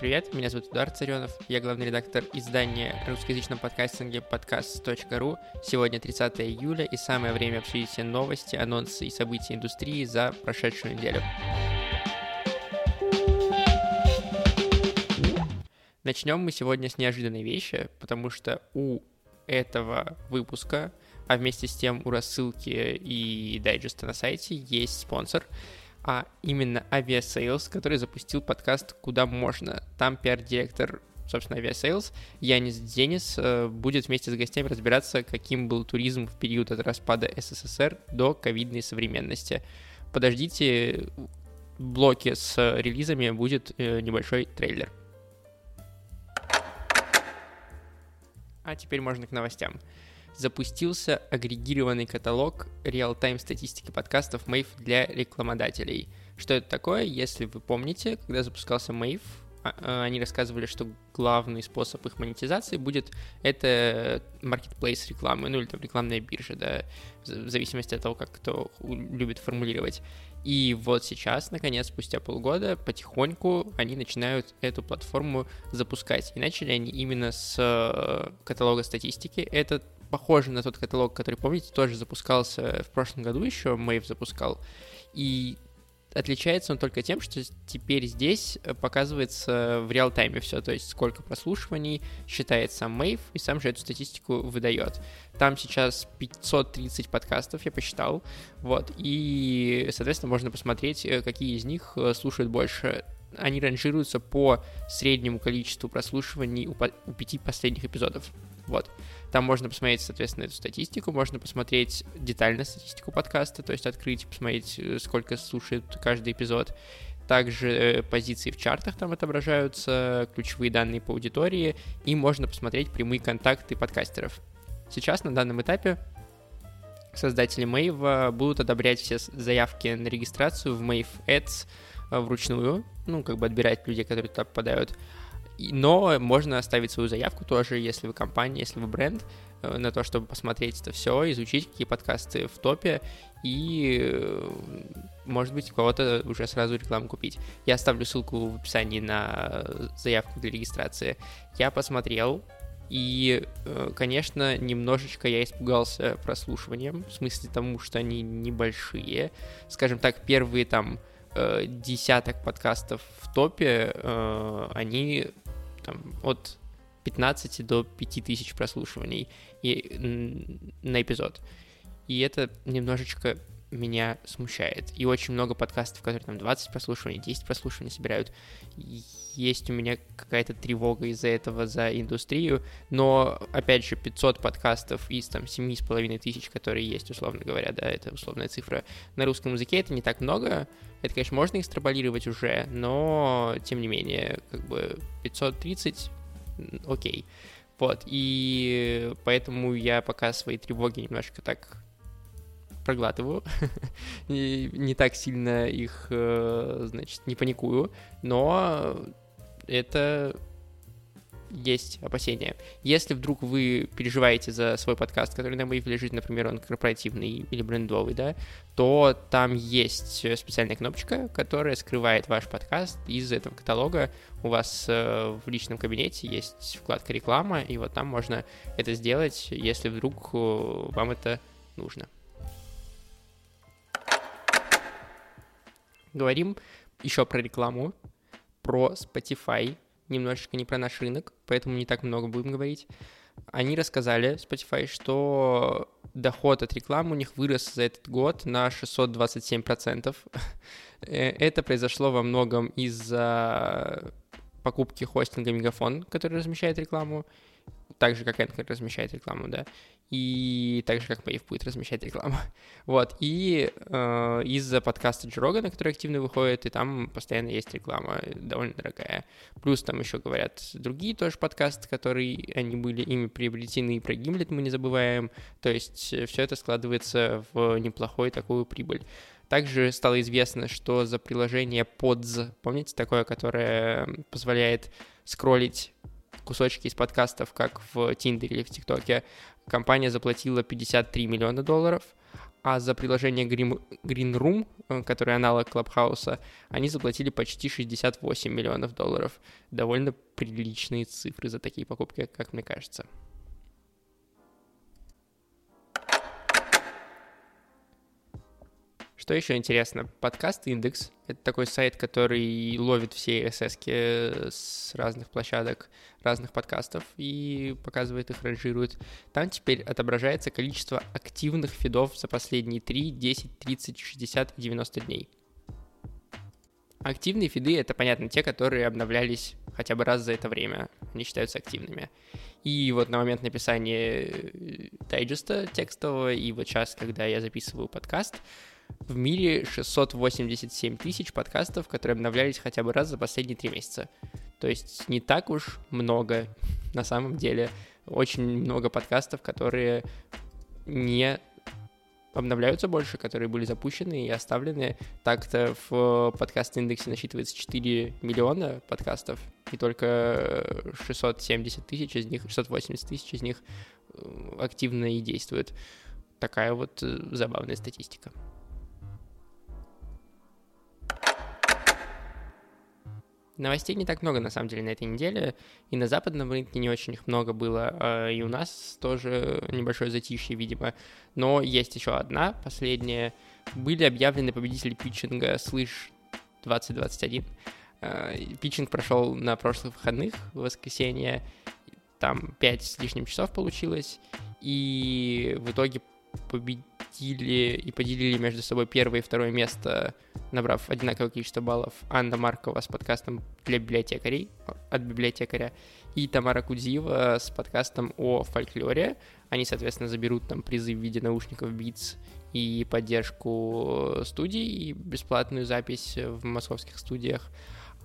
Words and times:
привет, 0.00 0.32
меня 0.32 0.48
зовут 0.48 0.68
Эдуард 0.70 0.96
Царенов, 0.96 1.30
я 1.48 1.60
главный 1.60 1.84
редактор 1.84 2.24
издания 2.32 3.04
русскоязычном 3.06 3.58
подкастинге 3.58 4.22
подкаст.ру. 4.22 5.36
Сегодня 5.62 6.00
30 6.00 6.40
июля 6.40 6.86
и 6.86 6.96
самое 6.96 7.34
время 7.34 7.58
обсудить 7.58 7.90
все 7.90 8.02
новости, 8.02 8.56
анонсы 8.56 9.04
и 9.04 9.10
события 9.10 9.56
индустрии 9.56 10.04
за 10.04 10.32
прошедшую 10.42 10.96
неделю. 10.96 11.22
Начнем 16.02 16.38
мы 16.38 16.50
сегодня 16.50 16.88
с 16.88 16.96
неожиданной 16.96 17.42
вещи, 17.42 17.90
потому 18.00 18.30
что 18.30 18.62
у 18.72 19.00
этого 19.46 20.16
выпуска, 20.30 20.92
а 21.28 21.36
вместе 21.36 21.66
с 21.66 21.76
тем 21.76 22.00
у 22.06 22.10
рассылки 22.10 22.70
и 22.70 23.58
дайджеста 23.62 24.06
на 24.06 24.14
сайте 24.14 24.54
есть 24.54 25.00
спонсор— 25.00 25.44
а 26.02 26.26
именно 26.42 26.84
Aviasales, 26.90 27.70
который 27.70 27.98
запустил 27.98 28.40
подкаст 28.40 28.94
«Куда 29.00 29.26
можно». 29.26 29.82
Там 29.98 30.16
пиар-директор 30.16 31.00
собственно, 31.30 31.58
Aviasales, 31.58 32.12
Янис 32.40 32.78
Денис, 32.78 33.36
э, 33.38 33.68
будет 33.68 34.08
вместе 34.08 34.32
с 34.32 34.34
гостями 34.34 34.66
разбираться, 34.66 35.22
каким 35.22 35.68
был 35.68 35.84
туризм 35.84 36.26
в 36.26 36.36
период 36.36 36.72
от 36.72 36.80
распада 36.80 37.30
СССР 37.36 37.98
до 38.12 38.34
ковидной 38.34 38.82
современности. 38.82 39.62
Подождите, 40.12 41.06
в 41.78 41.84
блоке 41.84 42.34
с 42.34 42.56
релизами 42.78 43.30
будет 43.30 43.72
э, 43.78 44.00
небольшой 44.00 44.46
трейлер. 44.46 44.92
А 48.64 48.76
теперь 48.76 49.00
можно 49.00 49.26
к 49.26 49.30
новостям 49.30 49.80
запустился 50.36 51.16
агрегированный 51.30 52.06
каталог 52.06 52.66
реал-тайм 52.84 53.38
статистики 53.38 53.90
подкастов 53.90 54.46
Mave 54.46 54.68
для 54.78 55.06
рекламодателей. 55.06 56.08
Что 56.36 56.54
это 56.54 56.68
такое? 56.68 57.02
Если 57.02 57.44
вы 57.44 57.60
помните, 57.60 58.16
когда 58.16 58.42
запускался 58.42 58.92
Mave, 58.92 59.22
а, 59.62 59.74
а, 59.78 60.04
они 60.04 60.18
рассказывали, 60.18 60.64
что 60.64 60.88
главный 61.12 61.62
способ 61.62 62.04
их 62.06 62.18
монетизации 62.18 62.76
будет 62.76 63.10
это 63.42 64.22
marketplace 64.40 65.08
рекламы, 65.08 65.50
ну 65.50 65.58
или 65.58 65.66
там 65.66 65.80
рекламная 65.80 66.20
биржа, 66.20 66.56
да, 66.56 66.84
в 67.26 67.50
зависимости 67.50 67.94
от 67.94 68.02
того, 68.02 68.14
как 68.14 68.32
кто 68.32 68.70
любит 68.82 69.38
формулировать. 69.38 70.02
И 70.44 70.74
вот 70.80 71.04
сейчас, 71.04 71.50
наконец, 71.50 71.88
спустя 71.88 72.20
полгода, 72.20 72.76
потихоньку 72.76 73.74
они 73.76 73.94
начинают 73.96 74.54
эту 74.62 74.82
платформу 74.82 75.46
запускать. 75.72 76.32
И 76.34 76.40
начали 76.40 76.72
они 76.72 76.90
именно 76.90 77.30
с 77.30 77.56
э, 77.58 78.30
каталога 78.44 78.82
статистики. 78.82 79.40
Это 79.40 79.82
похоже 80.10 80.50
на 80.50 80.62
тот 80.62 80.78
каталог, 80.78 81.14
который, 81.14 81.36
помните, 81.36 81.72
тоже 81.72 81.96
запускался 81.96 82.82
в 82.82 82.90
прошлом 82.90 83.22
году 83.22 83.42
еще, 83.42 83.76
Мэйв 83.76 84.06
запускал. 84.06 84.60
И 85.14 85.56
отличается 86.14 86.72
он 86.72 86.78
только 86.78 87.02
тем, 87.02 87.20
что 87.20 87.42
теперь 87.66 88.06
здесь 88.06 88.58
э, 88.62 88.74
показывается 88.74 89.80
в 89.82 89.92
реал-тайме 89.92 90.40
все, 90.40 90.60
то 90.60 90.72
есть 90.72 90.88
сколько 90.88 91.22
прослушиваний 91.22 92.02
считает 92.26 92.72
сам 92.72 92.92
Мэйв, 92.92 93.20
и 93.32 93.38
сам 93.38 93.60
же 93.60 93.68
эту 93.68 93.80
статистику 93.80 94.40
выдает. 94.40 95.00
Там 95.38 95.56
сейчас 95.56 96.08
530 96.18 97.08
подкастов, 97.08 97.64
я 97.64 97.70
посчитал, 97.70 98.22
вот, 98.58 98.92
и, 98.98 99.88
соответственно, 99.92 100.30
можно 100.30 100.50
посмотреть, 100.50 101.06
э, 101.06 101.22
какие 101.22 101.56
из 101.56 101.64
них 101.64 101.92
э, 101.96 102.12
слушают 102.14 102.50
больше. 102.50 103.04
Они 103.36 103.60
ранжируются 103.60 104.18
по 104.18 104.64
среднему 104.88 105.38
количеству 105.38 105.88
прослушиваний 105.88 106.66
у, 106.66 106.74
у 107.06 107.12
пяти 107.12 107.38
последних 107.38 107.84
эпизодов. 107.84 108.32
Вот. 108.66 108.90
Там 109.30 109.44
можно 109.44 109.68
посмотреть, 109.68 110.00
соответственно, 110.00 110.44
эту 110.44 110.54
статистику, 110.54 111.12
можно 111.12 111.38
посмотреть 111.38 112.04
детально 112.16 112.64
статистику 112.64 113.12
подкаста, 113.12 113.62
то 113.62 113.72
есть 113.72 113.86
открыть, 113.86 114.26
посмотреть, 114.26 114.78
э, 114.78 114.98
сколько 114.98 115.36
слушает 115.36 115.84
каждый 116.02 116.32
эпизод. 116.32 116.76
Также 117.28 117.70
э, 117.70 118.02
позиции 118.02 118.50
в 118.50 118.56
чартах 118.56 118.96
там 118.96 119.12
отображаются, 119.12 120.28
ключевые 120.34 120.70
данные 120.72 121.00
по 121.00 121.12
аудитории, 121.12 121.76
и 122.04 122.16
можно 122.16 122.48
посмотреть 122.48 122.90
прямые 122.90 123.20
контакты 123.20 123.76
подкастеров. 123.76 124.40
Сейчас 124.90 125.22
на 125.22 125.32
данном 125.32 125.62
этапе 125.62 125.98
создатели 127.14 127.66
Mave 127.66 128.32
будут 128.32 128.58
одобрять 128.58 129.00
все 129.00 129.18
заявки 129.18 129.88
на 129.88 130.08
регистрацию 130.08 130.74
в 130.74 130.82
Mave 130.82 131.06
Ads 131.28 131.68
э, 132.10 132.18
вручную, 132.18 132.84
ну, 133.06 133.22
как 133.22 133.38
бы 133.38 133.46
отбирать 133.46 133.86
людей, 133.86 134.02
которые 134.02 134.28
туда 134.28 134.44
попадают, 134.44 134.98
но 135.72 136.18
можно 136.18 136.58
оставить 136.58 136.90
свою 136.90 137.08
заявку 137.08 137.44
тоже, 137.44 137.78
если 137.78 138.06
вы 138.06 138.12
компания, 138.12 138.60
если 138.60 138.80
вы 138.80 138.86
бренд, 138.86 139.24
э, 139.62 139.76
на 139.76 139.92
то, 139.92 140.02
чтобы 140.02 140.26
посмотреть 140.26 140.80
это 140.80 140.92
все, 140.92 141.30
изучить, 141.32 141.70
какие 141.70 141.86
подкасты 141.86 142.46
в 142.48 142.58
топе, 142.58 143.00
и, 143.44 144.00
э, 144.02 144.50
может 145.26 145.52
быть, 145.52 145.70
кого-то 145.70 146.22
уже 146.24 146.46
сразу 146.46 146.76
рекламу 146.76 147.08
купить. 147.08 147.38
Я 147.66 147.74
оставлю 147.74 148.04
ссылку 148.04 148.48
в 148.48 148.56
описании 148.56 149.00
на 149.00 149.64
заявку 149.96 150.40
для 150.40 150.50
регистрации. 150.50 151.16
Я 151.58 151.70
посмотрел, 151.70 152.42
и, 152.88 153.46
э, 153.66 153.90
конечно, 153.94 154.56
немножечко 154.56 155.28
я 155.28 155.42
испугался 155.42 156.16
прослушиванием, 156.24 157.04
в 157.04 157.12
смысле 157.12 157.50
тому, 157.52 157.78
что 157.78 157.98
они 157.98 158.22
небольшие. 158.22 159.30
Скажем 159.68 159.98
так, 159.98 160.24
первые 160.24 160.64
там 160.64 160.98
десяток 161.32 162.42
подкастов 162.42 163.02
в 163.20 163.32
топе, 163.32 163.94
они 164.74 165.28
там, 165.82 166.14
от 166.22 166.58
15 167.04 167.66
до 167.66 167.84
5000 167.84 168.54
прослушиваний 168.54 169.28
и, 169.62 169.96
на 170.82 171.02
эпизод. 171.02 171.40
И 172.08 172.20
это 172.20 172.50
немножечко 172.64 173.38
меня 173.70 174.18
смущает. 174.24 174.92
И 174.96 175.04
очень 175.06 175.34
много 175.34 175.54
подкастов, 175.54 176.02
которые 176.02 176.24
там 176.24 176.38
20 176.38 176.72
прослушиваний, 176.72 177.20
10 177.20 177.44
прослушиваний 177.46 177.90
собирают. 177.90 178.32
Есть 178.76 179.70
у 179.70 179.72
меня 179.72 179.96
какая-то 180.16 180.54
тревога 180.54 181.06
из-за 181.06 181.28
этого 181.28 181.66
за 181.66 181.88
индустрию, 181.98 182.64
но, 182.90 183.40
опять 183.52 183.84
же, 183.84 183.96
500 183.96 184.40
подкастов 184.40 185.08
из 185.10 185.28
там 185.28 185.44
7,5 185.44 186.18
тысяч, 186.18 186.50
которые 186.50 186.88
есть, 186.88 187.10
условно 187.10 187.42
говоря, 187.44 187.72
да, 187.72 187.88
это 187.88 188.12
условная 188.12 188.48
цифра. 188.48 188.84
На 189.16 189.24
русском 189.24 189.54
языке 189.54 189.80
это 189.80 189.94
не 189.94 190.02
так 190.02 190.20
много, 190.20 190.66
это, 191.02 191.14
конечно, 191.14 191.36
можно 191.36 191.60
экстраполировать 191.60 192.26
уже, 192.26 192.66
но, 192.70 193.54
тем 193.64 193.80
не 193.80 193.88
менее, 193.88 194.40
как 194.50 194.66
бы 194.66 194.98
530, 195.22 196.10
окей. 196.86 197.24
Вот, 197.78 198.02
и 198.04 199.14
поэтому 199.24 199.72
я 199.74 200.02
пока 200.02 200.34
свои 200.34 200.58
тревоги 200.58 201.00
немножко 201.00 201.40
так 201.40 201.82
проглатываю, 202.90 203.44
не 204.28 204.94
так 204.94 205.14
сильно 205.14 205.68
их, 205.68 206.08
э, 206.10 206.86
значит, 206.90 207.20
не 207.26 207.36
паникую, 207.36 207.92
но 208.22 208.96
это 209.68 210.34
есть 211.50 211.98
опасения. 212.02 212.56
Если 212.82 213.14
вдруг 213.14 213.42
вы 213.42 213.88
переживаете 213.96 214.50
за 214.50 214.76
свой 214.76 214.96
подкаст, 214.96 215.34
который 215.34 215.56
на 215.56 215.62
Wave 215.62 215.88
лежит, 215.88 216.12
например, 216.12 216.48
он 216.48 216.58
корпоративный 216.58 217.46
или 217.50 217.62
брендовый, 217.62 218.14
да, 218.14 218.34
то 218.74 219.16
там 219.30 219.54
есть 219.54 220.26
специальная 220.38 220.76
кнопочка, 220.76 221.28
которая 221.28 221.76
скрывает 221.76 222.28
ваш 222.28 222.48
подкаст 222.48 222.98
из 223.06 223.30
этого 223.32 223.54
каталога. 223.54 224.10
У 224.42 224.48
вас 224.48 224.86
э, 224.88 225.38
в 225.44 225.48
личном 225.48 225.78
кабинете 225.78 226.26
есть 226.26 226.78
вкладка 226.82 227.12
реклама, 227.12 227.60
и 227.60 227.76
вот 227.78 227.92
там 227.92 228.08
можно 228.08 228.44
это 228.76 228.94
сделать, 228.94 229.48
если 229.50 229.88
вдруг 229.88 230.30
э, 230.32 230.36
вам 230.36 231.12
это 231.12 231.38
нужно. 231.76 232.08
Говорим 236.12 236.56
еще 237.02 237.24
про 237.26 237.40
рекламу, 237.40 237.94
про 238.62 238.92
Spotify, 238.92 239.76
немножечко 240.08 240.56
не 240.56 240.64
про 240.64 240.78
наш 240.78 241.00
рынок, 241.00 241.32
поэтому 241.46 241.76
не 241.76 241.86
так 241.86 242.02
много 242.02 242.28
будем 242.28 242.52
говорить. 242.52 242.86
Они 243.52 243.74
рассказали, 243.74 244.34
Spotify, 244.34 244.86
что 244.86 245.88
доход 246.14 246.62
от 246.62 246.72
рекламы 246.74 247.12
у 247.12 247.14
них 247.14 247.36
вырос 247.36 247.74
за 247.74 247.84
этот 247.84 248.08
год 248.08 248.44
на 248.44 248.68
627%. 248.68 250.16
Э, 251.02 251.30
это 251.30 251.62
произошло 251.62 252.12
во 252.12 252.22
многом 252.22 252.66
из-за 252.76 254.12
покупки 254.62 255.04
хостинга 255.04 255.50
Мегафон, 255.50 256.02
который 256.02 256.38
размещает 256.38 256.78
рекламу, 256.78 257.24
так 257.96 258.16
же, 258.16 258.24
как 258.24 258.38
Anchor 258.38 258.66
размещает 258.68 259.14
рекламу, 259.14 259.48
да, 259.48 259.64
и 260.10 260.82
так 260.86 261.00
же, 261.00 261.06
как 261.06 261.20
Wave 261.20 261.42
будет 261.48 261.64
размещать 261.64 262.02
рекламу. 262.04 262.36
Вот, 262.86 263.16
и 263.20 263.70
э, 263.76 264.42
из-за 264.44 264.80
подкаста 264.80 265.28
Джо 265.28 265.40
Рогана, 265.40 265.70
который 265.70 265.92
активно 265.92 266.20
выходит, 266.20 266.66
и 266.66 266.70
там 266.70 267.08
постоянно 267.08 267.50
есть 267.50 267.72
реклама, 267.72 268.20
довольно 268.34 268.74
дорогая. 268.74 269.24
Плюс 269.62 269.82
там 269.82 270.00
еще 270.00 270.18
говорят 270.18 270.60
другие 270.74 271.14
тоже 271.14 271.38
подкасты, 271.38 271.88
которые 271.88 272.52
они 272.56 272.76
были 272.76 273.02
ими 273.02 273.26
приобретены, 273.26 273.96
и 273.96 274.00
про 274.00 274.14
Гимлет 274.14 274.50
мы 274.50 274.62
не 274.62 274.70
забываем, 274.70 275.30
то 275.60 275.70
есть 275.70 276.12
э, 276.12 276.26
все 276.26 276.42
это 276.42 276.56
складывается 276.56 277.44
в 277.52 277.78
неплохую 277.78 278.32
такую 278.32 278.66
прибыль. 278.66 279.04
Также 279.48 279.90
стало 279.92 280.20
известно, 280.20 280.68
что 280.68 281.04
за 281.06 281.18
приложение 281.18 281.84
Pods, 281.84 282.52
помните 282.62 282.94
такое, 282.96 283.24
которое 283.24 284.06
позволяет 284.30 284.92
скроллить 285.24 285.92
кусочки 286.50 286.88
из 286.88 286.94
подкастов, 286.94 287.52
как 287.52 287.80
в 287.94 288.12
Тиндере 288.16 288.56
или 288.56 288.62
в 288.64 288.70
ТикТоке, 288.70 289.22
компания 289.68 290.10
заплатила 290.10 290.64
53 290.64 291.28
миллиона 291.28 291.62
долларов, 291.62 292.02
а 292.64 292.80
за 292.80 292.96
приложение 292.96 293.46
Green, 293.46 293.80
Green 294.02 294.34
Room, 294.34 294.66
э, 294.88 295.04
которое 295.04 295.36
аналог 295.36 295.70
Клабхауса, 295.70 296.40
они 296.68 296.88
заплатили 296.88 297.30
почти 297.30 297.68
68 297.68 298.52
миллионов 298.52 298.96
долларов. 298.96 299.40
Довольно 299.70 300.10
приличные 300.34 301.04
цифры 301.04 301.48
за 301.48 301.60
такие 301.60 301.86
покупки, 301.86 302.26
как 302.36 302.52
мне 302.52 302.64
кажется. 302.64 303.06
Что 309.30 309.36
еще 309.36 309.56
интересно? 309.56 310.06
Подкаст 310.18 310.66
Индекс— 310.66 311.12
это 311.28 311.40
такой 311.44 311.64
сайт, 311.64 311.94
который 311.94 312.76
ловит 312.76 313.12
все 313.12 313.44
RSS 313.44 314.50
с 314.50 314.92
разных 314.96 315.30
площадок, 315.30 315.88
разных 316.24 316.52
подкастов 316.52 317.04
и 317.16 317.76
показывает 317.84 318.30
их, 318.30 318.42
ранжирует. 318.42 318.98
Там 319.32 319.48
теперь 319.48 319.82
отображается 319.82 320.50
количество 320.50 321.00
активных 321.14 321.70
фидов 321.70 322.18
за 322.18 322.26
последние 322.26 322.80
3, 322.80 323.12
10, 323.12 323.56
30, 323.60 324.00
60 324.00 324.58
и 324.58 324.60
90 324.62 325.00
дней. 325.02 325.28
Активные 326.98 327.48
фиды— 327.48 327.76
это, 327.78 327.94
понятно, 327.94 328.28
те, 328.28 328.42
которые 328.42 328.84
обновлялись 328.84 329.54
хотя 329.74 329.94
бы 329.94 330.04
раз 330.04 330.22
за 330.22 330.32
это 330.32 330.48
время. 330.48 330.88
Они 331.14 331.22
считаются 331.22 331.58
активными. 331.58 332.10
И 332.64 332.90
вот 332.90 333.08
на 333.08 333.18
момент 333.18 333.44
написания 333.44 334.22
э, 334.24 334.88
дайджеста 335.08 335.68
текстового, 335.68 336.32
и 336.32 336.50
вот 336.50 336.66
сейчас, 336.66 336.96
когда 336.96 337.26
я 337.26 337.40
записываю 337.40 337.86
подкаст, 337.86 338.42
в 339.00 339.16
мире 339.16 339.64
687 339.64 340.96
тысяч 340.96 341.32
подкастов, 341.32 341.88
которые 341.88 342.14
обновлялись 342.14 342.58
хотя 342.58 342.82
бы 342.82 342.92
раз 342.92 343.08
за 343.08 343.18
последние 343.18 343.56
три 343.56 343.68
месяца. 343.68 344.08
То 344.58 344.68
есть 344.68 345.08
не 345.08 345.20
так 345.20 345.50
уж 345.50 345.78
много 345.90 346.46
на 346.94 347.04
самом 347.04 347.36
деле. 347.36 347.70
Очень 348.06 348.58
много 348.58 348.90
подкастов, 348.90 349.42
которые 349.42 350.02
не 350.86 351.38
обновляются 352.32 352.88
больше, 352.88 353.18
которые 353.18 353.48
были 353.48 353.64
запущены 353.64 354.26
и 354.26 354.30
оставлены. 354.30 354.96
Так-то 355.24 355.74
в 355.88 356.32
подкаст-индексе 356.38 357.10
насчитывается 357.10 357.56
4 357.56 358.14
миллиона 358.22 358.80
подкастов, 358.88 359.40
и 359.72 359.76
только 359.76 360.92
670 361.06 361.86
тысяч 361.86 362.16
из 362.16 362.26
них, 362.26 362.42
680 362.48 363.08
тысяч 363.08 363.34
из 363.34 363.42
них 363.42 363.62
э, 364.14 364.56
активно 364.60 365.16
и 365.16 365.20
действуют. 365.20 365.72
Такая 366.38 366.72
вот 366.72 367.02
э, 367.02 367.18
забавная 367.32 367.76
статистика. 367.76 368.30
Новостей 373.60 373.94
не 373.94 374.04
так 374.04 374.22
много, 374.22 374.40
на 374.40 374.50
самом 374.50 374.68
деле, 374.68 374.82
на 374.82 374.88
этой 374.88 375.06
неделе. 375.06 375.54
И 375.90 375.96
на 375.96 376.08
западном 376.08 376.50
рынке 376.50 376.78
не 376.78 376.88
очень 376.88 377.12
их 377.12 377.26
много 377.26 377.52
было. 377.52 377.94
А 378.00 378.28
и 378.28 378.42
у 378.42 378.48
нас 378.48 378.98
тоже 379.00 379.62
небольшое 379.70 380.10
затишье, 380.10 380.56
видимо. 380.56 380.94
Но 381.34 381.60
есть 381.60 381.94
еще 381.94 382.16
одна, 382.16 382.54
последняя. 382.64 383.34
Были 383.74 384.04
объявлены 384.04 384.52
победители 384.52 384.94
питчинга 384.94 385.58
Слыш 385.58 386.10
2021. 386.64 387.44
А, 388.00 388.34
питчинг 388.60 388.90
прошел 388.90 389.34
на 389.34 389.56
прошлых 389.56 389.94
выходных, 389.94 390.34
в 390.54 390.60
воскресенье. 390.60 391.42
Там 392.18 392.54
5 392.58 392.82
с 392.82 392.98
лишним 392.98 393.26
часов 393.26 393.52
получилось. 393.52 394.18
И 394.60 395.56
в 395.58 395.70
итоге 395.70 396.00
победили 396.48 396.84
и 397.18 397.92
поделили 397.94 398.38
между 398.38 398.62
собой 398.62 398.86
первое 398.86 399.20
и 399.20 399.22
второе 399.22 399.50
место, 399.50 400.14
набрав 400.52 400.88
одинаковое 400.88 401.30
количество 401.30 401.60
баллов, 401.60 401.94
Анна 402.08 402.36
Маркова 402.36 402.80
с 402.80 402.86
подкастом 402.86 403.42
для 403.64 403.78
библиотекарей 403.78 404.48
от 404.90 405.02
библиотекаря 405.02 405.72
и 406.14 406.26
Тамара 406.26 406.62
Кудзиева 406.62 407.38
с 407.38 407.50
подкастом 407.50 408.12
о 408.16 408.42
фольклоре. 408.42 409.16
Они, 409.48 409.64
соответственно, 409.64 410.08
заберут 410.08 410.48
там 410.48 410.62
призы 410.62 410.94
в 410.94 410.98
виде 410.98 411.20
наушников 411.20 411.70
Beats 411.70 412.16
и 412.52 412.86
поддержку 412.90 414.18
студий 414.24 414.66
и 414.66 414.92
бесплатную 414.92 415.66
запись 415.66 416.16
в 416.16 416.44
московских 416.44 416.98
студиях. 416.98 417.50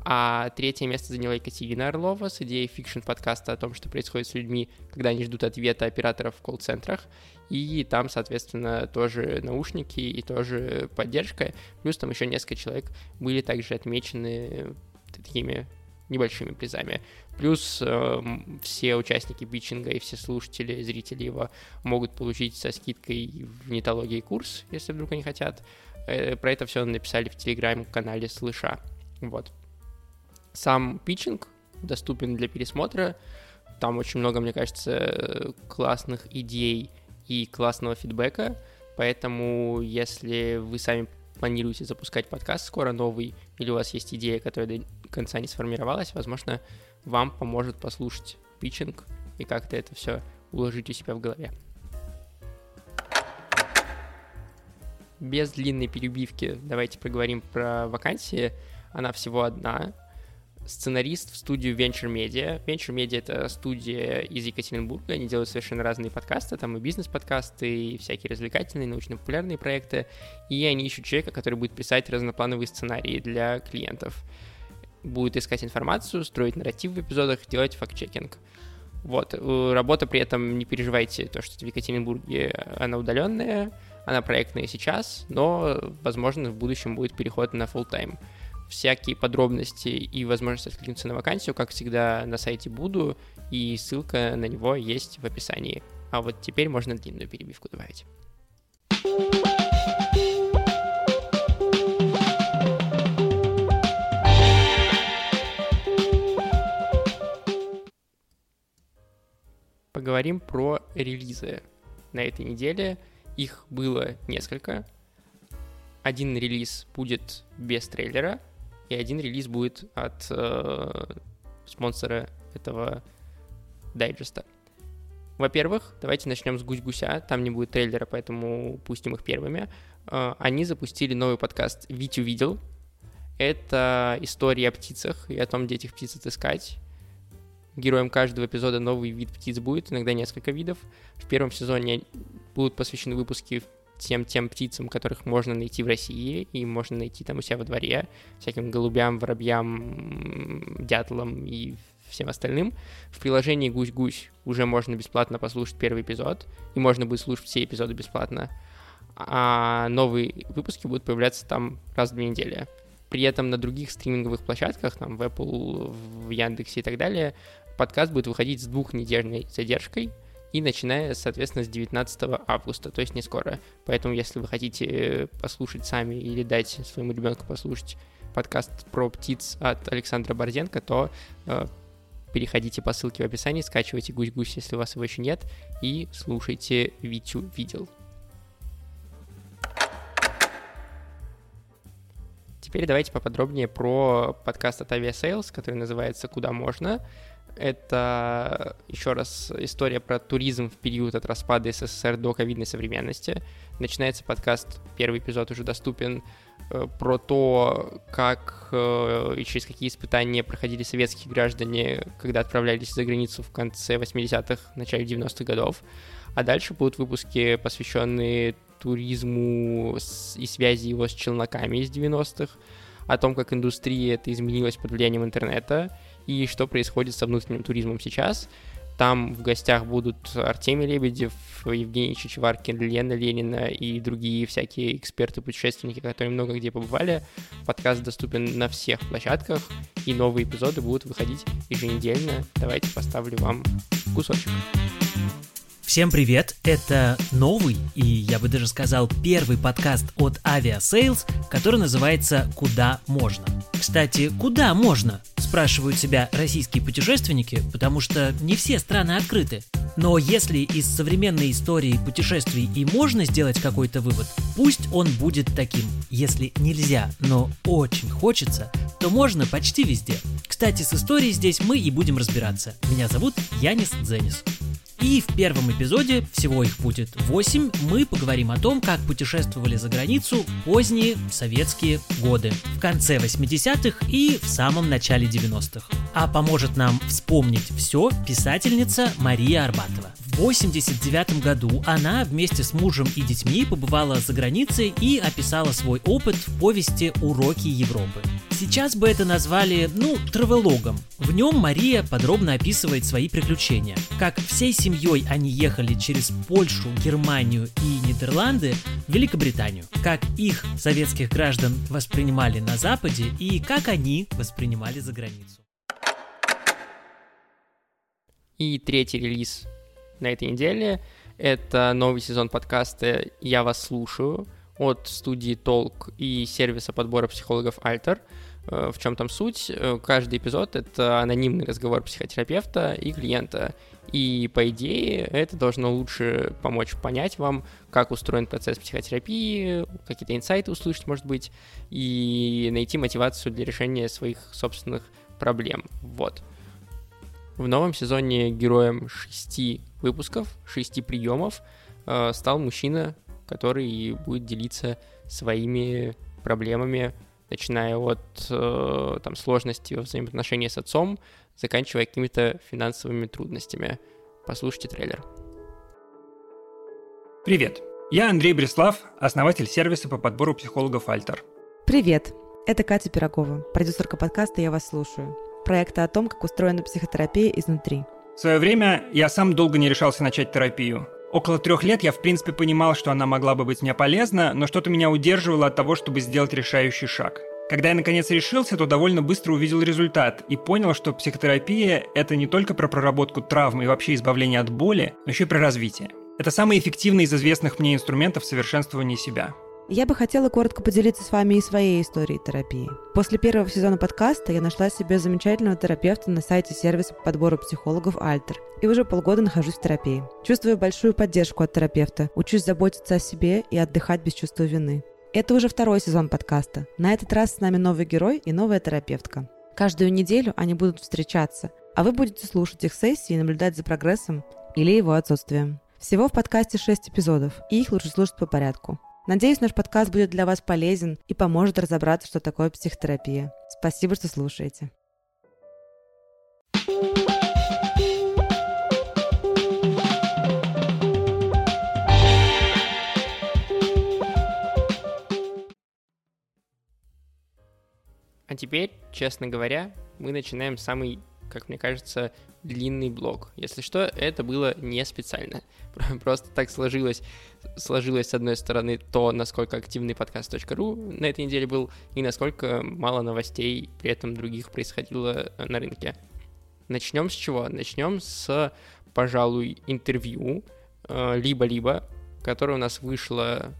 А 0.07 0.51
третье 0.51 0.85
место 0.85 1.13
заняла 1.13 1.33
Екатерина 1.33 1.87
Орлова 1.87 2.29
с 2.29 2.39
идеей 2.39 2.67
фикшн-подкаста 2.67 3.53
о 3.53 3.57
том, 3.57 3.73
что 3.73 3.89
происходит 3.89 4.27
с 4.27 4.35
людьми, 4.35 4.69
когда 4.91 5.09
они 5.09 5.23
ждут 5.23 5.43
ответа 5.43 5.85
операторов 5.85 6.35
в 6.35 6.41
колл-центрах. 6.41 7.07
И 7.49 7.83
там, 7.83 8.07
соответственно, 8.09 8.85
тоже 8.85 9.41
наушники 9.43 9.99
и 9.99 10.21
тоже 10.21 10.91
поддержка. 10.95 11.55
Плюс 11.81 11.97
там 11.97 12.11
еще 12.11 12.27
несколько 12.27 12.55
человек 12.55 12.91
были 13.19 13.41
также 13.41 13.73
отмечены 13.73 14.75
такими 15.11 15.65
небольшими 16.09 16.51
призами. 16.51 17.01
Плюс 17.39 17.81
э, 17.81 18.21
все 18.61 18.95
участники 18.95 19.43
питчинга 19.43 19.89
и 19.89 19.97
все 19.97 20.17
слушатели, 20.17 20.83
зрители 20.83 21.23
его 21.23 21.49
могут 21.83 22.11
получить 22.11 22.55
со 22.55 22.71
скидкой 22.71 23.47
в 23.63 23.71
нетологии 23.71 24.21
курс, 24.21 24.65
если 24.69 24.93
вдруг 24.93 25.13
они 25.13 25.23
хотят. 25.23 25.63
Э, 26.07 26.35
про 26.35 26.51
это 26.51 26.67
все 26.67 26.85
написали 26.85 27.29
в 27.29 27.35
телеграм-канале 27.35 28.29
Слыша. 28.29 28.79
Вот. 29.21 29.51
Сам 30.55 30.99
питчинг 30.99 31.47
доступен 31.83 32.35
для 32.37 32.47
пересмотра. 32.47 33.15
Там 33.79 33.97
очень 33.97 34.21
много, 34.21 34.39
мне 34.39 34.53
кажется, 34.53 35.53
классных 35.67 36.33
идей 36.33 36.89
и 37.27 37.45
классного 37.45 37.95
фидбэка. 37.95 38.57
Поэтому, 38.95 39.81
если 39.81 40.55
вы 40.55 40.79
сами 40.79 41.07
планируете 41.37 41.83
запускать 41.83 42.27
подкаст 42.27 42.65
скоро 42.65 42.93
новый, 42.93 43.35
или 43.57 43.69
у 43.69 43.73
вас 43.73 43.93
есть 43.93 44.13
идея, 44.13 44.39
которая 44.39 44.79
до 44.79 44.85
конца 45.09 45.41
не 45.41 45.47
сформировалась, 45.47 46.13
возможно, 46.13 46.61
вам 47.03 47.31
поможет 47.37 47.75
послушать 47.75 48.37
питчинг 48.61 49.03
и 49.37 49.43
как-то 49.43 49.75
это 49.75 49.93
все 49.93 50.23
уложить 50.53 50.89
у 50.89 50.93
себя 50.93 51.15
в 51.15 51.19
голове. 51.19 51.51
Без 55.19 55.51
длинной 55.51 55.87
перебивки 55.87 56.57
давайте 56.63 56.97
поговорим 56.97 57.41
про 57.41 57.87
вакансии. 57.87 58.53
Она 58.93 59.11
всего 59.11 59.43
одна, 59.43 59.93
сценарист 60.65 61.31
в 61.31 61.37
студию 61.37 61.75
Venture 61.75 62.11
Media. 62.11 62.63
Venture 62.65 62.93
Media— 62.93 63.17
это 63.19 63.47
студия 63.49 64.19
из 64.19 64.45
Екатеринбурга, 64.45 65.13
они 65.13 65.27
делают 65.27 65.49
совершенно 65.49 65.83
разные 65.83 66.11
подкасты, 66.11 66.57
там 66.57 66.77
и 66.77 66.79
бизнес-подкасты, 66.79 67.67
и 67.67 67.97
всякие 67.97 68.29
развлекательные, 68.29 68.87
научно-популярные 68.87 69.57
проекты, 69.57 70.07
и 70.49 70.65
они 70.65 70.85
ищут 70.85 71.05
человека, 71.05 71.31
который 71.31 71.55
будет 71.55 71.73
писать 71.73 72.09
разноплановые 72.09 72.67
сценарии 72.67 73.19
для 73.19 73.59
клиентов. 73.59 74.23
Будет 75.03 75.37
искать 75.37 75.63
информацию, 75.63 76.25
строить 76.25 76.55
нарратив 76.55 76.91
в 76.93 77.01
эпизодах, 77.01 77.45
делать 77.47 77.75
факт-чекинг. 77.75 78.37
Вот, 79.03 79.35
э, 79.35 79.73
работа 79.73 80.07
при 80.07 80.19
этом, 80.19 80.57
не 80.57 80.65
переживайте, 80.65 81.27
то, 81.27 81.43
что 81.43 81.63
в 81.63 81.67
Екатеринбурге 81.67 82.51
она 82.77 82.97
удаленная, 82.97 83.71
она 84.07 84.23
проектная 84.23 84.65
сейчас, 84.65 85.27
но, 85.29 85.93
возможно, 86.01 86.49
в 86.49 86.55
будущем 86.55 86.95
будет 86.95 87.15
переход 87.15 87.53
на 87.53 87.63
full 87.63 87.87
time 87.87 88.17
всякие 88.69 89.15
подробности 89.15 89.89
и 89.89 90.25
возможность 90.25 90.67
откликнуться 90.67 91.07
на 91.07 91.15
вакансию, 91.15 91.53
как 91.53 91.69
всегда, 91.69 92.23
на 92.25 92.37
сайте 92.37 92.69
буду, 92.69 93.17
и 93.51 93.75
ссылка 93.77 94.35
на 94.35 94.45
него 94.45 94.75
есть 94.75 95.19
в 95.19 95.25
описании. 95.25 95.83
А 96.11 96.21
вот 96.21 96.41
теперь 96.41 96.69
можно 96.69 96.95
длинную 96.95 97.27
перебивку 97.27 97.69
добавить. 97.69 98.05
Поговорим 109.91 110.39
про 110.39 110.81
релизы 110.93 111.63
на 112.11 112.19
этой 112.19 112.45
неделе. 112.45 112.97
Их 113.37 113.65
было 113.69 114.15
несколько. 114.27 114.85
Один 116.03 116.37
релиз 116.37 116.85
будет 116.93 117.43
без 117.57 117.87
трейлера, 117.87 118.39
и 118.89 118.95
один 118.95 119.19
релиз 119.19 119.47
будет 119.47 119.85
от 119.95 120.27
э, 120.29 121.05
спонсора 121.65 122.29
этого 122.53 123.03
дайджеста. 123.93 124.45
Во-первых, 125.37 125.95
давайте 126.01 126.29
начнем 126.29 126.57
с 126.57 126.63
«Гусь-гуся», 126.63 127.19
там 127.27 127.43
не 127.43 127.51
будет 127.51 127.71
трейлера, 127.71 128.05
поэтому 128.05 128.77
пустим 128.85 129.15
их 129.15 129.23
первыми. 129.23 129.69
Э, 130.07 130.33
они 130.39 130.65
запустили 130.65 131.13
новый 131.13 131.37
подкаст 131.37 131.85
«Витю 131.89 132.21
видел». 132.21 132.59
Это 133.37 134.17
история 134.21 134.69
о 134.69 134.71
птицах 134.71 135.29
и 135.29 135.37
о 135.37 135.45
том, 135.45 135.65
где 135.65 135.75
этих 135.75 135.93
птиц 135.93 136.15
отыскать. 136.15 136.77
Героем 137.75 138.09
каждого 138.09 138.45
эпизода 138.45 138.79
новый 138.79 139.11
вид 139.11 139.29
птиц 139.29 139.59
будет, 139.59 139.91
иногда 139.91 140.13
несколько 140.13 140.51
видов. 140.51 140.77
В 141.15 141.27
первом 141.27 141.51
сезоне 141.51 142.03
будут 142.55 142.77
посвящены 142.77 143.15
выпуски 143.17 143.61
тем, 143.97 144.25
тем 144.25 144.49
птицам, 144.49 144.87
которых 144.87 145.25
можно 145.25 145.53
найти 145.53 145.83
в 145.83 145.87
России, 145.87 146.47
и 146.53 146.65
можно 146.65 146.97
найти 146.97 147.23
там 147.23 147.37
у 147.37 147.41
себя 147.41 147.57
во 147.57 147.63
дворе, 147.63 148.07
всяким 148.39 148.71
голубям, 148.71 149.19
воробьям, 149.19 150.75
дятлам 150.79 151.45
и 151.45 151.75
всем 152.07 152.29
остальным. 152.29 152.73
В 153.09 153.19
приложении 153.19 153.69
«Гусь-гусь» 153.69 154.29
уже 154.45 154.65
можно 154.65 154.95
бесплатно 154.95 155.39
послушать 155.39 155.77
первый 155.77 156.01
эпизод, 156.01 156.47
и 156.75 156.79
можно 156.79 157.05
будет 157.05 157.19
слушать 157.19 157.45
все 157.45 157.63
эпизоды 157.63 157.93
бесплатно. 157.93 158.49
А 159.15 159.87
новые 159.89 160.45
выпуски 160.49 160.87
будут 160.87 161.03
появляться 161.03 161.45
там 161.47 161.79
раз 161.95 162.11
в 162.11 162.15
две 162.15 162.29
недели. 162.29 162.67
При 163.09 163.21
этом 163.21 163.49
на 163.49 163.57
других 163.57 163.91
стриминговых 163.91 164.41
площадках, 164.41 164.97
там 164.97 165.15
в 165.15 165.21
Apple, 165.21 165.91
в 165.91 166.29
Яндексе 166.29 166.81
и 166.81 166.83
так 166.83 166.97
далее, 166.97 167.33
подкаст 167.77 168.11
будет 168.11 168.27
выходить 168.27 168.61
с 168.61 168.65
двухнедельной 168.65 169.47
задержкой, 169.49 170.11
и 170.55 170.61
начиная, 170.61 171.13
соответственно, 171.15 171.65
с 171.65 171.67
19 171.67 172.39
августа, 172.47 172.89
то 172.89 173.01
есть 173.01 173.13
не 173.13 173.21
скоро. 173.21 173.59
Поэтому, 173.85 174.13
если 174.13 174.39
вы 174.39 174.47
хотите 174.47 175.27
послушать 175.41 175.85
сами 175.85 176.15
или 176.15 176.43
дать 176.43 176.79
своему 176.85 177.11
ребенку 177.11 177.45
послушать 177.45 177.97
подкаст 178.33 178.85
про 178.89 179.09
птиц 179.09 179.57
от 179.59 179.91
Александра 179.91 180.33
Борзенко, 180.33 180.79
то 180.79 181.09
э, 181.45 181.67
переходите 182.33 182.81
по 182.81 182.93
ссылке 182.93 183.23
в 183.23 183.25
описании, 183.25 183.59
скачивайте 183.59 184.13
«Гусь-гусь», 184.13 184.55
если 184.55 184.77
у 184.77 184.79
вас 184.79 184.95
его 184.95 185.03
еще 185.03 185.21
нет, 185.21 185.45
и 185.81 186.07
слушайте 186.13 186.93
«Витю 187.01 187.51
видел». 187.57 187.89
Теперь 192.61 192.85
давайте 192.85 193.11
поподробнее 193.11 193.67
про 193.67 194.31
подкаст 194.45 194.79
от 194.79 194.93
Aviasales, 194.93 195.51
который 195.51 195.75
называется 195.75 196.29
«Куда 196.29 196.53
можно». 196.53 197.05
Это, 197.55 198.75
еще 198.87 199.13
раз, 199.13 199.51
история 199.57 199.99
про 199.99 200.19
туризм 200.19 200.69
в 200.69 200.75
период 200.75 201.15
от 201.15 201.25
распада 201.25 201.71
СССР 201.71 202.17
до 202.17 202.33
ковидной 202.33 202.65
современности. 202.65 203.41
Начинается 203.79 204.23
подкаст, 204.23 204.81
первый 204.97 205.19
эпизод 205.19 205.51
уже 205.51 205.63
доступен, 205.63 206.21
э, 206.71 206.87
про 206.99 207.17
то, 207.17 208.01
как 208.11 208.69
э, 208.73 209.35
и 209.37 209.45
через 209.45 209.65
какие 209.65 209.87
испытания 209.87 210.43
проходили 210.43 210.83
советские 210.83 211.31
граждане, 211.31 212.05
когда 212.19 212.41
отправлялись 212.41 212.93
за 212.93 213.05
границу 213.05 213.41
в 213.41 213.51
конце 213.51 213.95
80-х, 213.95 214.73
начале 214.75 215.05
90-х 215.05 215.45
годов. 215.45 215.81
А 216.35 216.43
дальше 216.43 216.73
будут 216.73 216.97
выпуски, 216.97 217.55
посвященные 217.55 218.55
туризму 218.79 219.97
и 220.35 220.45
связи 220.45 220.89
его 220.89 221.07
с 221.07 221.11
челноками 221.11 221.77
из 221.77 221.89
90-х, 221.89 222.53
о 223.07 223.17
том, 223.17 223.35
как 223.35 223.53
индустрия 223.53 224.15
это 224.15 224.31
изменилась 224.31 224.77
под 224.77 224.91
влиянием 224.91 225.23
интернета, 225.23 225.97
и 226.27 226.47
что 226.47 226.67
происходит 226.67 227.15
со 227.15 227.25
внутренним 227.25 227.63
туризмом 227.63 227.99
сейчас. 227.99 228.49
Там 228.97 229.33
в 229.33 229.41
гостях 229.41 229.85
будут 229.85 230.15
Артемий 230.35 230.87
Лебедев, 230.87 231.33
Евгений 231.65 232.15
Чичеваркин, 232.15 232.79
Лена 232.79 233.13
Ленина 233.13 233.65
и 233.65 233.99
другие 233.99 234.45
всякие 234.45 234.95
эксперты-путешественники, 234.95 235.99
которые 235.99 236.31
много 236.31 236.53
где 236.53 236.71
побывали. 236.71 237.21
Подкаст 237.65 238.03
доступен 238.03 238.57
на 238.57 238.69
всех 238.69 239.01
площадках, 239.01 239.61
и 240.05 240.13
новые 240.13 240.45
эпизоды 240.45 240.81
будут 240.81 241.05
выходить 241.05 241.43
еженедельно. 241.69 242.45
Давайте 242.55 242.89
поставлю 242.93 243.37
вам 243.39 243.63
кусочек. 244.15 244.49
Всем 245.95 246.11
привет! 246.11 246.57
Это 246.65 247.17
новый 247.31 247.77
и, 247.95 248.05
я 248.05 248.37
бы 248.37 248.49
даже 248.49 248.67
сказал, 248.67 249.09
первый 249.23 249.57
подкаст 249.57 250.03
от 250.17 250.41
Aviasales, 250.43 251.19
который 251.49 251.79
называется 251.79 252.51
«Куда 252.53 252.99
можно?». 253.07 253.45
Кстати, 253.71 254.29
куда 254.37 254.73
можно? 254.73 255.21
Спрашивают 255.37 255.97
себя 255.97 256.27
российские 256.33 256.83
путешественники, 256.83 257.63
потому 257.71 258.01
что 258.01 258.35
не 258.41 258.57
все 258.57 258.79
страны 258.79 259.15
открыты. 259.15 259.63
Но 259.95 260.17
если 260.17 260.57
из 260.57 260.85
современной 260.85 261.51
истории 261.51 261.97
путешествий 262.05 262.69
и 262.75 262.83
можно 262.83 263.23
сделать 263.23 263.61
какой-то 263.61 264.01
вывод, 264.01 264.27
пусть 264.57 264.91
он 264.91 265.07
будет 265.13 265.47
таким. 265.55 265.85
Если 266.09 266.51
нельзя, 266.57 267.09
но 267.19 267.49
очень 267.65 268.09
хочется, 268.09 268.69
то 268.99 269.09
можно 269.09 269.47
почти 269.47 269.85
везде. 269.85 270.15
Кстати, 270.45 270.83
с 270.83 270.93
историей 270.93 271.31
здесь 271.31 271.61
мы 271.61 271.79
и 271.79 271.89
будем 271.89 272.17
разбираться. 272.17 272.73
Меня 272.91 273.07
зовут 273.07 273.33
Янис 273.61 273.91
Дзенис. 274.01 274.43
И 275.05 275.21
в 275.21 275.35
первом 275.35 275.71
эпизоде, 275.71 276.27
всего 276.31 276.63
их 276.63 276.79
будет 276.79 277.15
8, 277.27 277.69
мы 277.83 278.07
поговорим 278.07 278.49
о 278.49 278.57
том, 278.57 278.81
как 278.81 278.99
путешествовали 279.01 279.75
за 279.75 279.87
границу 279.87 280.43
поздние 280.65 281.15
советские 281.29 281.99
годы, 282.21 282.51
в 282.75 282.79
конце 282.79 283.17
80-х 283.17 284.03
и 284.09 284.39
в 284.41 284.47
самом 284.47 284.89
начале 284.89 285.27
90-х. 285.27 285.85
А 286.15 286.27
поможет 286.27 286.75
нам 286.75 286.99
вспомнить 287.07 287.69
все 287.77 288.09
писательница 288.25 289.13
Мария 289.19 289.65
Арбатова. 289.65 290.09
В 290.17 290.37
89 290.37 291.39
году 291.39 291.83
она 291.85 292.23
вместе 292.23 292.63
с 292.63 292.73
мужем 292.73 293.07
и 293.15 293.21
детьми 293.21 293.63
побывала 293.63 294.19
за 294.19 294.33
границей 294.33 294.91
и 294.99 295.19
описала 295.19 295.71
свой 295.71 296.01
опыт 296.05 296.35
в 296.35 296.59
повести 296.59 297.13
«Уроки 297.21 297.67
Европы». 297.67 298.21
Сейчас 298.57 298.95
бы 298.95 299.09
это 299.09 299.25
назвали, 299.25 299.89
ну, 299.93 300.15
травелогом. 300.31 300.97
В 301.17 301.33
нем 301.33 301.57
Мария 301.57 302.03
подробно 302.09 302.53
описывает 302.53 303.03
свои 303.03 303.27
приключения. 303.27 303.97
Как 304.17 304.37
всей 304.37 304.71
семьей 304.71 305.25
они 305.29 305.49
ехали 305.49 305.93
через 305.93 306.31
Польшу, 306.47 306.87
Германию 307.03 307.67
и 307.83 308.07
Нидерланды 308.07 308.73
в 309.07 309.11
Великобританию. 309.11 309.83
Как 310.01 310.21
их, 310.37 310.63
советских 310.77 311.31
граждан, 311.31 311.73
воспринимали 311.89 312.61
на 312.61 312.77
Западе 312.77 313.25
и 313.41 313.59
как 313.59 313.89
они 313.89 314.29
воспринимали 314.31 314.99
за 314.99 315.11
границу. 315.11 315.61
И 318.57 318.79
третий 318.79 319.19
релиз 319.19 319.65
на 320.21 320.27
этой 320.27 320.49
неделе— 320.49 321.03
это 321.37 321.91
новый 321.91 322.21
сезон 322.21 322.47
подкаста 322.47 323.25
«Я 323.41 323.63
вас 323.63 323.81
слушаю» 323.81 324.47
от 324.77 325.07
студии 325.07 325.55
Толк 325.55 326.09
и 326.17 326.45
сервиса 326.45 326.93
подбора 326.93 327.27
психологов 327.27 327.79
Э, 327.83 328.17
в 328.67 328.97
чем 328.97 329.15
там 329.15 329.29
суть? 329.29 329.71
Э, 329.73 329.99
каждый 330.03 330.39
эпизод— 330.39 330.75
это 330.77 331.19
анонимный 331.19 331.65
разговор 331.65 332.01
психотерапевта 332.01 332.93
и 332.93 333.11
клиента. 333.11 333.75
И, 334.11 334.49
по 334.53 334.69
идее, 334.69 335.21
это 335.21 335.57
должно 335.57 335.93
лучше 335.93 336.53
помочь 336.61 336.95
понять 336.95 337.37
вам, 337.37 337.63
как 337.89 338.11
устроен 338.11 338.47
процесс 338.47 338.77
психотерапии, 338.77 339.85
какие-то 340.07 340.35
инсайты 340.35 340.71
услышать, 340.71 341.07
может 341.07 341.25
быть, 341.25 341.51
и 341.89 342.69
найти 342.71 342.97
мотивацию 342.97 343.51
для 343.53 343.65
решения 343.65 344.07
своих 344.07 344.37
собственных 344.51 345.03
проблем. 345.39 345.83
Вот. 346.01 346.43
В 347.57 347.67
новом 347.67 347.93
сезоне 347.93 348.51
героем 348.51 349.07
шести 349.07 349.81
выпусков, 350.01 350.55
шести 350.65 351.01
приемов 351.01 351.61
э, 352.05 352.31
стал 352.33 352.59
мужчина, 352.59 353.15
который 353.47 354.13
будет 354.25 354.45
делиться 354.45 354.97
своими 355.27 356.15
проблемами 356.43 357.13
начиная 357.49 357.97
от 357.97 358.47
э, 358.49 359.17
там, 359.23 359.35
сложности 359.35 359.93
во 359.93 360.01
взаимоотношении 360.01 360.67
с 360.67 360.77
отцом, 360.77 361.19
заканчивая 361.55 362.05
какими-то 362.05 362.59
финансовыми 362.69 363.27
трудностями. 363.27 363.99
Послушайте 364.45 364.87
трейлер. 364.87 365.23
Привет, 367.45 367.81
я 368.11 368.29
Андрей 368.29 368.53
Бреслав, 368.53 368.99
основатель 369.19 369.67
сервиса 369.67 370.09
по 370.09 370.17
подбору 370.17 370.55
психологов 370.55 371.09
«Альтер». 371.09 371.43
Привет, 371.85 372.33
это 372.65 372.83
Катя 372.83 373.09
Пирогова, 373.09 373.59
продюсерка 373.73 374.17
подкаста 374.17 374.61
«Я 374.61 374.71
вас 374.71 374.87
слушаю», 374.87 375.35
проекта 375.65 376.03
о 376.03 376.07
том, 376.07 376.27
как 376.27 376.43
устроена 376.43 376.81
психотерапия 376.81 377.51
изнутри. 377.51 378.03
В 378.35 378.39
свое 378.39 378.59
время 378.59 379.05
я 379.13 379.29
сам 379.29 379.53
долго 379.53 379.77
не 379.77 379.87
решался 379.87 380.23
начать 380.23 380.51
терапию, 380.51 381.07
Около 381.35 381.59
трех 381.59 381.83
лет 381.83 382.01
я, 382.01 382.13
в 382.13 382.21
принципе, 382.21 382.53
понимал, 382.53 382.95
что 382.95 383.11
она 383.11 383.25
могла 383.25 383.55
бы 383.55 383.65
быть 383.65 383.81
мне 383.81 383.93
полезна, 383.93 384.53
но 384.53 384.67
что-то 384.67 384.89
меня 384.89 385.09
удерживало 385.09 385.67
от 385.67 385.75
того, 385.75 385.95
чтобы 385.95 386.21
сделать 386.21 386.53
решающий 386.53 387.07
шаг. 387.07 387.41
Когда 387.69 387.89
я 387.89 387.95
наконец 387.95 388.29
решился, 388.29 388.77
то 388.77 388.85
довольно 388.85 389.21
быстро 389.21 389.51
увидел 389.51 389.81
результат 389.81 390.45
и 390.47 390.55
понял, 390.55 390.93
что 390.93 391.11
психотерапия– 391.11 392.05
это 392.15 392.37
не 392.37 392.47
только 392.47 392.73
про 392.73 392.87
проработку 392.87 393.41
травм 393.41 393.81
и 393.81 393.85
вообще 393.85 394.13
избавление 394.13 394.61
от 394.61 394.69
боли, 394.69 395.13
но 395.25 395.31
еще 395.33 395.43
и 395.43 395.47
про 395.47 395.59
развитие. 395.59 396.11
Это 396.39 396.51
самый 396.51 396.79
эффективный 396.79 397.25
из 397.25 397.33
известных 397.33 397.79
мне 397.79 397.95
инструментов 397.95 398.45
совершенствования 398.45 399.17
себя. 399.17 399.53
Я 399.87 400.07
бы 400.07 400.15
хотела 400.15 400.49
коротко 400.49 400.81
поделиться 400.81 401.23
с 401.23 401.31
вами 401.31 401.55
и 401.55 401.61
своей 401.61 402.01
историей 402.01 402.39
терапии. 402.43 402.89
После 403.13 403.37
первого 403.37 403.69
сезона 403.69 403.97
подкаста 403.97 404.51
я 404.51 404.59
нашла 404.59 404.89
себе 404.89 405.19
замечательного 405.19 405.77
терапевта 405.77 406.31
на 406.31 406.41
сайте 406.41 406.73
сервиса 406.73 407.13
по 407.13 407.21
подбору 407.21 407.59
психологов 407.59 408.17
Альтер. 408.19 408.59
И 408.81 408.87
уже 408.87 409.05
полгода 409.05 409.43
нахожусь 409.43 409.75
в 409.75 409.81
терапии. 409.81 410.23
Чувствую 410.43 410.77
большую 410.77 411.13
поддержку 411.13 411.61
от 411.61 411.73
терапевта, 411.73 412.31
учусь 412.33 412.65
заботиться 412.65 413.15
о 413.15 413.19
себе 413.19 413.63
и 413.69 413.77
отдыхать 413.77 414.23
без 414.23 414.33
чувства 414.33 414.63
вины. 414.63 415.03
Это 415.33 415.53
уже 415.53 415.67
второй 415.67 415.99
сезон 415.99 416.29
подкаста. 416.29 416.87
На 416.97 417.13
этот 417.13 417.31
раз 417.31 417.55
с 417.55 417.59
нами 417.59 417.77
новый 417.77 418.05
герой 418.05 418.41
и 418.43 418.51
новая 418.51 418.79
терапевтка. 418.79 419.47
Каждую 419.75 420.11
неделю 420.11 420.53
они 420.55 420.73
будут 420.73 420.99
встречаться, 420.99 421.69
а 421.95 422.03
вы 422.03 422.11
будете 422.11 422.47
слушать 422.47 422.83
их 422.83 422.93
сессии 422.93 423.33
и 423.33 423.37
наблюдать 423.37 423.75
за 423.75 423.83
прогрессом 423.83 424.43
или 424.75 424.91
его 424.91 425.13
отсутствием. 425.13 425.79
Всего 425.99 426.27
в 426.27 426.31
подкасте 426.31 426.79
6 426.79 427.09
эпизодов, 427.09 427.61
и 427.69 427.81
их 427.81 427.91
лучше 427.91 428.09
слушать 428.09 428.37
по 428.37 428.47
порядку. 428.47 428.99
Надеюсь, 429.27 429.59
наш 429.59 429.73
подкаст 429.73 430.11
будет 430.11 430.29
для 430.29 430.45
вас 430.45 430.61
полезен 430.61 431.17
и 431.27 431.33
поможет 431.33 431.79
разобраться, 431.79 432.27
что 432.27 432.39
такое 432.39 432.69
психотерапия. 432.69 433.51
Спасибо, 433.69 434.13
что 434.13 434.27
слушаете. 434.27 434.91
А 448.47 448.55
теперь, 448.55 448.91
честно 449.11 449.47
говоря, 449.47 449.91
мы 450.19 450.31
начинаем 450.31 450.77
самый 450.77 451.19
как 451.49 451.69
мне 451.69 451.77
кажется, 451.77 452.31
длинный 452.65 453.09
блок. 453.09 453.51
Если 453.55 453.81
что, 453.81 453.99
это 453.99 454.43
было 454.43 454.75
не 454.77 455.03
специально. 455.05 455.61
Просто 456.23 456.49
так 456.49 456.69
сложилось, 456.69 457.21
сложилось 457.77 458.29
с 458.29 458.33
одной 458.33 458.55
стороны 458.55 458.97
то, 458.97 459.31
насколько 459.31 459.77
активный 459.77 460.15
подкаст.ру 460.15 460.95
на 460.95 461.25
этой 461.25 461.45
неделе 461.45 461.67
был, 461.67 461.89
и 462.13 462.21
насколько 462.21 462.81
мало 462.83 463.21
новостей 463.21 463.89
при 463.99 464.11
этом 464.11 464.33
других 464.33 464.71
происходило 464.71 465.51
на 465.57 465.79
рынке. 465.79 466.15
Начнем 466.87 467.29
с 467.29 467.33
чего? 467.33 467.67
Начнем 467.69 468.19
с 468.19 468.71
пожалуй, 469.15 469.77
интервью, 469.87 470.63
э, 471.07 471.39
либо-либо, 471.39 472.07
которое 472.43 472.73
у 472.73 472.77
нас 472.77 473.01
вышло 473.01 473.73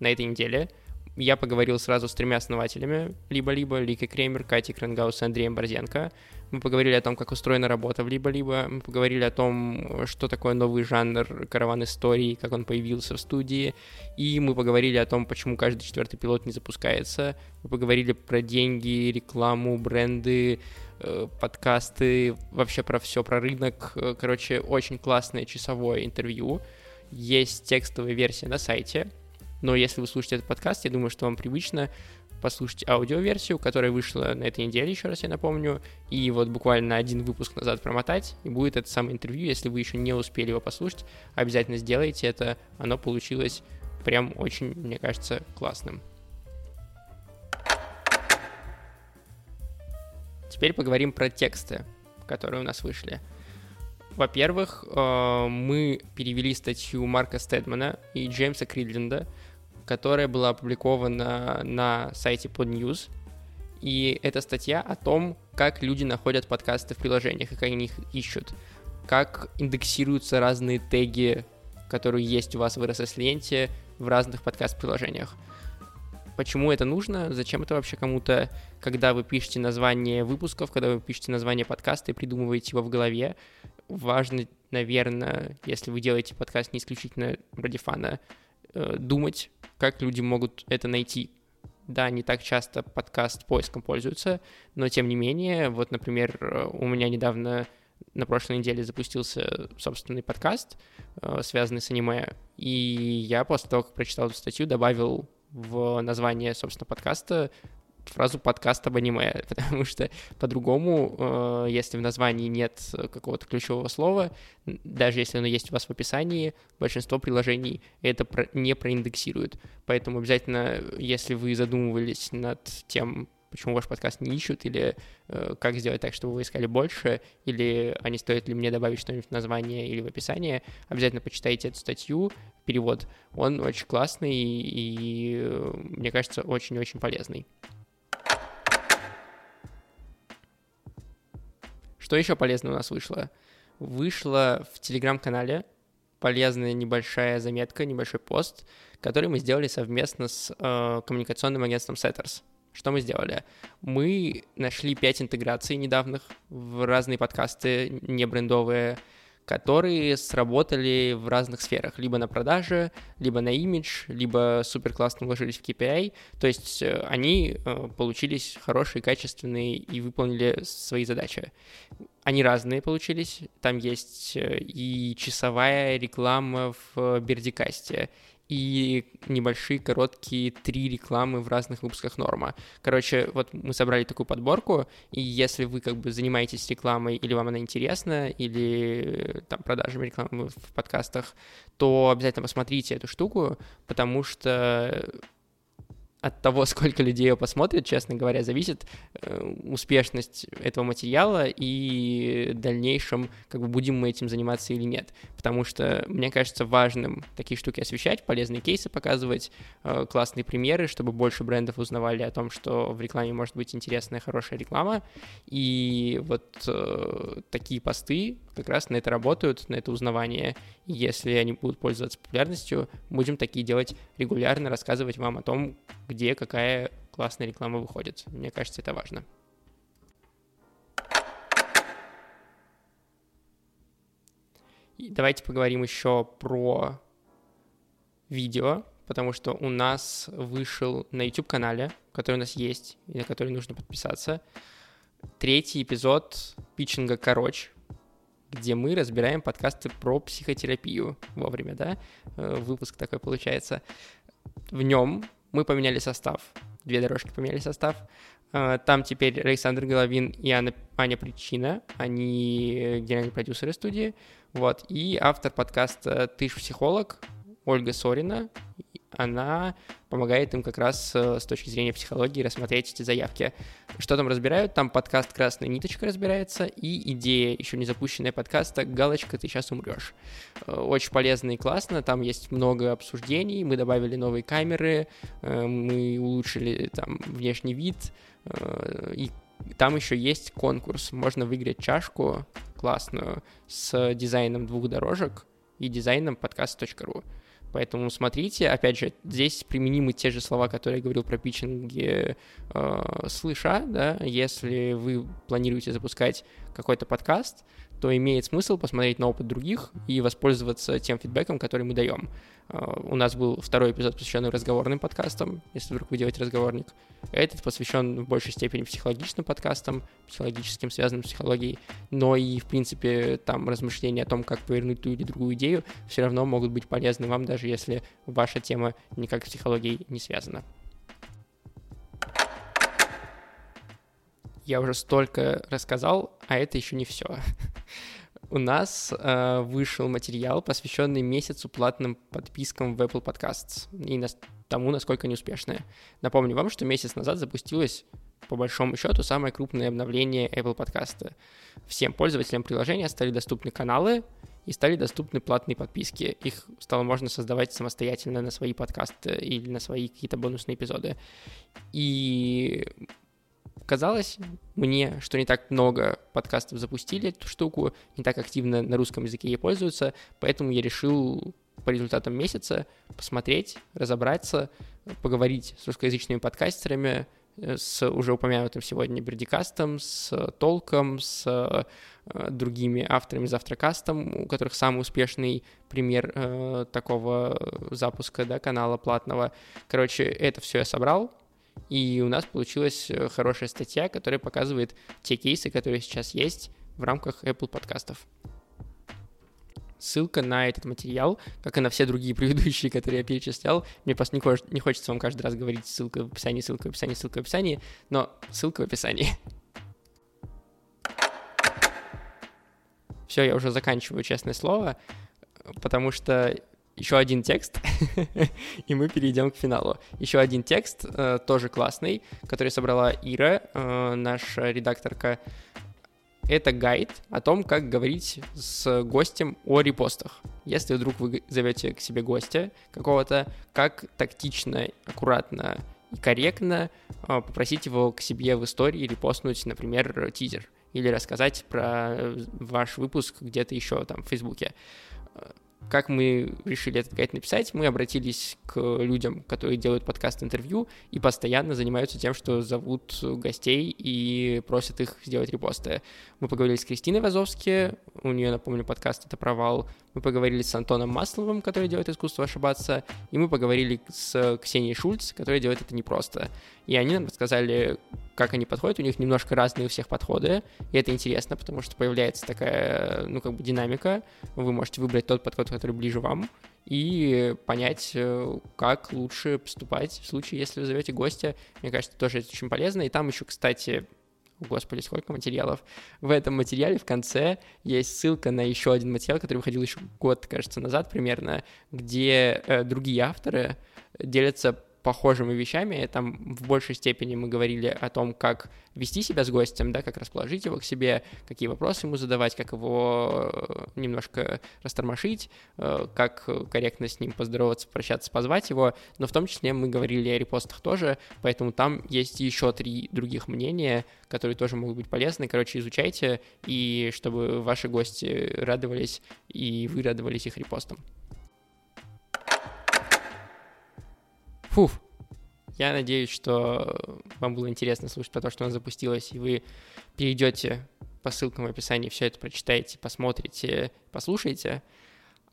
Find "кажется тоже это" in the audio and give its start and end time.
481.90-482.48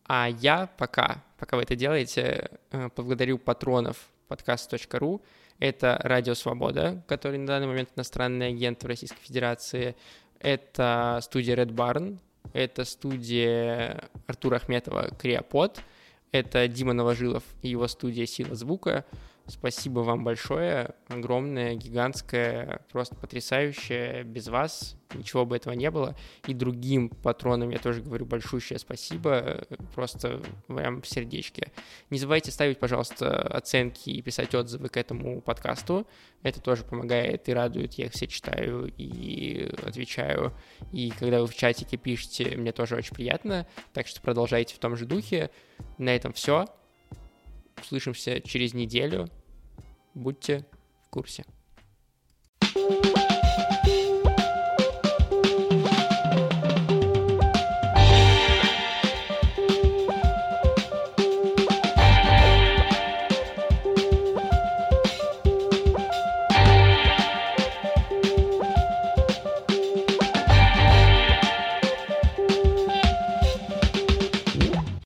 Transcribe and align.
А 0.06 0.30
я 0.30 0.68
пока, 0.78 1.22
пока 1.38 1.58
вы 1.58 1.64
это 1.64 1.76
делаете, 1.76 2.50
э, 2.72 2.88
поблагодарю 2.96 3.38
патронов 3.40 3.98
подкаст.ру. 4.30 5.22
Это 5.60 6.00
Радио 6.02 6.34
Свобода, 6.34 7.04
который 7.06 7.40
на 7.40 7.48
данный 7.48 7.68
момент 7.68 7.90
иностранный 7.98 8.48
агент 8.48 8.82
в 8.82 8.88
Российской 8.88 9.22
Федерации. 9.22 9.98
Это 10.40 11.20
студия 11.22 11.58
Red 11.58 11.74
Barn. 11.74 12.20
Это 12.54 12.86
студия 12.86 14.02
Артура 14.28 14.56
Ахметова 14.56 15.10
Криопод. 15.20 15.82
Это 16.32 16.68
Дима 16.68 16.94
Новожилов 16.94 17.44
и 17.62 17.70
его 17.70 17.88
студия 17.88 18.26
«Сила 18.26 18.56
звука». 18.56 19.06
Спасибо 19.50 20.02
вам 20.02 20.24
большое, 20.24 20.94
огромное, 21.08 21.74
гигантское, 21.74 22.82
просто 22.92 23.16
потрясающее. 23.16 24.24
Без 24.24 24.48
вас 24.48 24.96
ничего 25.16 25.44
бы 25.44 25.56
этого 25.56 25.74
не 25.74 25.90
было. 25.90 26.16
И 26.46 26.54
другим 26.54 27.10
патронам 27.10 27.72
я 27.72 27.80
тоже 27.80 28.02
говорю 28.02 28.28
большущее 28.28 28.78
спасибо, 28.78 29.66
просто 29.96 30.42
прям 30.68 31.02
в 31.02 31.08
сердечке. 31.08 31.72
Не 32.12 32.20
забывайте 32.20 32.52
ставить, 32.52 32.78
пожалуйста, 32.78 33.42
оценки 33.42 34.12
и 34.12 34.22
писать 34.22 34.54
отзывы 34.54 34.90
к 34.90 34.98
этому 34.98 35.42
подкасту. 35.42 36.06
Это 36.44 36.62
тоже 36.62 36.84
помогает 36.84 37.50
и 37.50 37.54
радует. 37.54 37.96
Я 37.96 38.06
их 38.06 38.12
все 38.14 38.28
читаю 38.28 38.94
и 38.98 39.74
отвечаю. 39.84 40.54
И 40.92 41.10
когда 41.10 41.42
вы 41.42 41.48
в 41.48 41.56
чатике 41.56 41.98
пишете, 41.98 42.56
мне 42.56 42.72
тоже 42.72 42.96
очень 42.96 43.16
приятно. 43.16 43.68
Так 43.94 44.06
что 44.06 44.22
продолжайте 44.22 44.76
в 44.76 44.80
том 44.80 44.96
же 44.96 45.06
духе. 45.06 45.50
На 45.98 46.16
этом 46.16 46.34
все. 46.34 46.68
Услышимся 47.82 48.42
через 48.42 48.74
неделю. 48.74 49.28
Будьте 50.20 50.66
в 51.06 51.10
курсе. 51.10 51.46
thank 52.62 53.06
you 53.06 53.09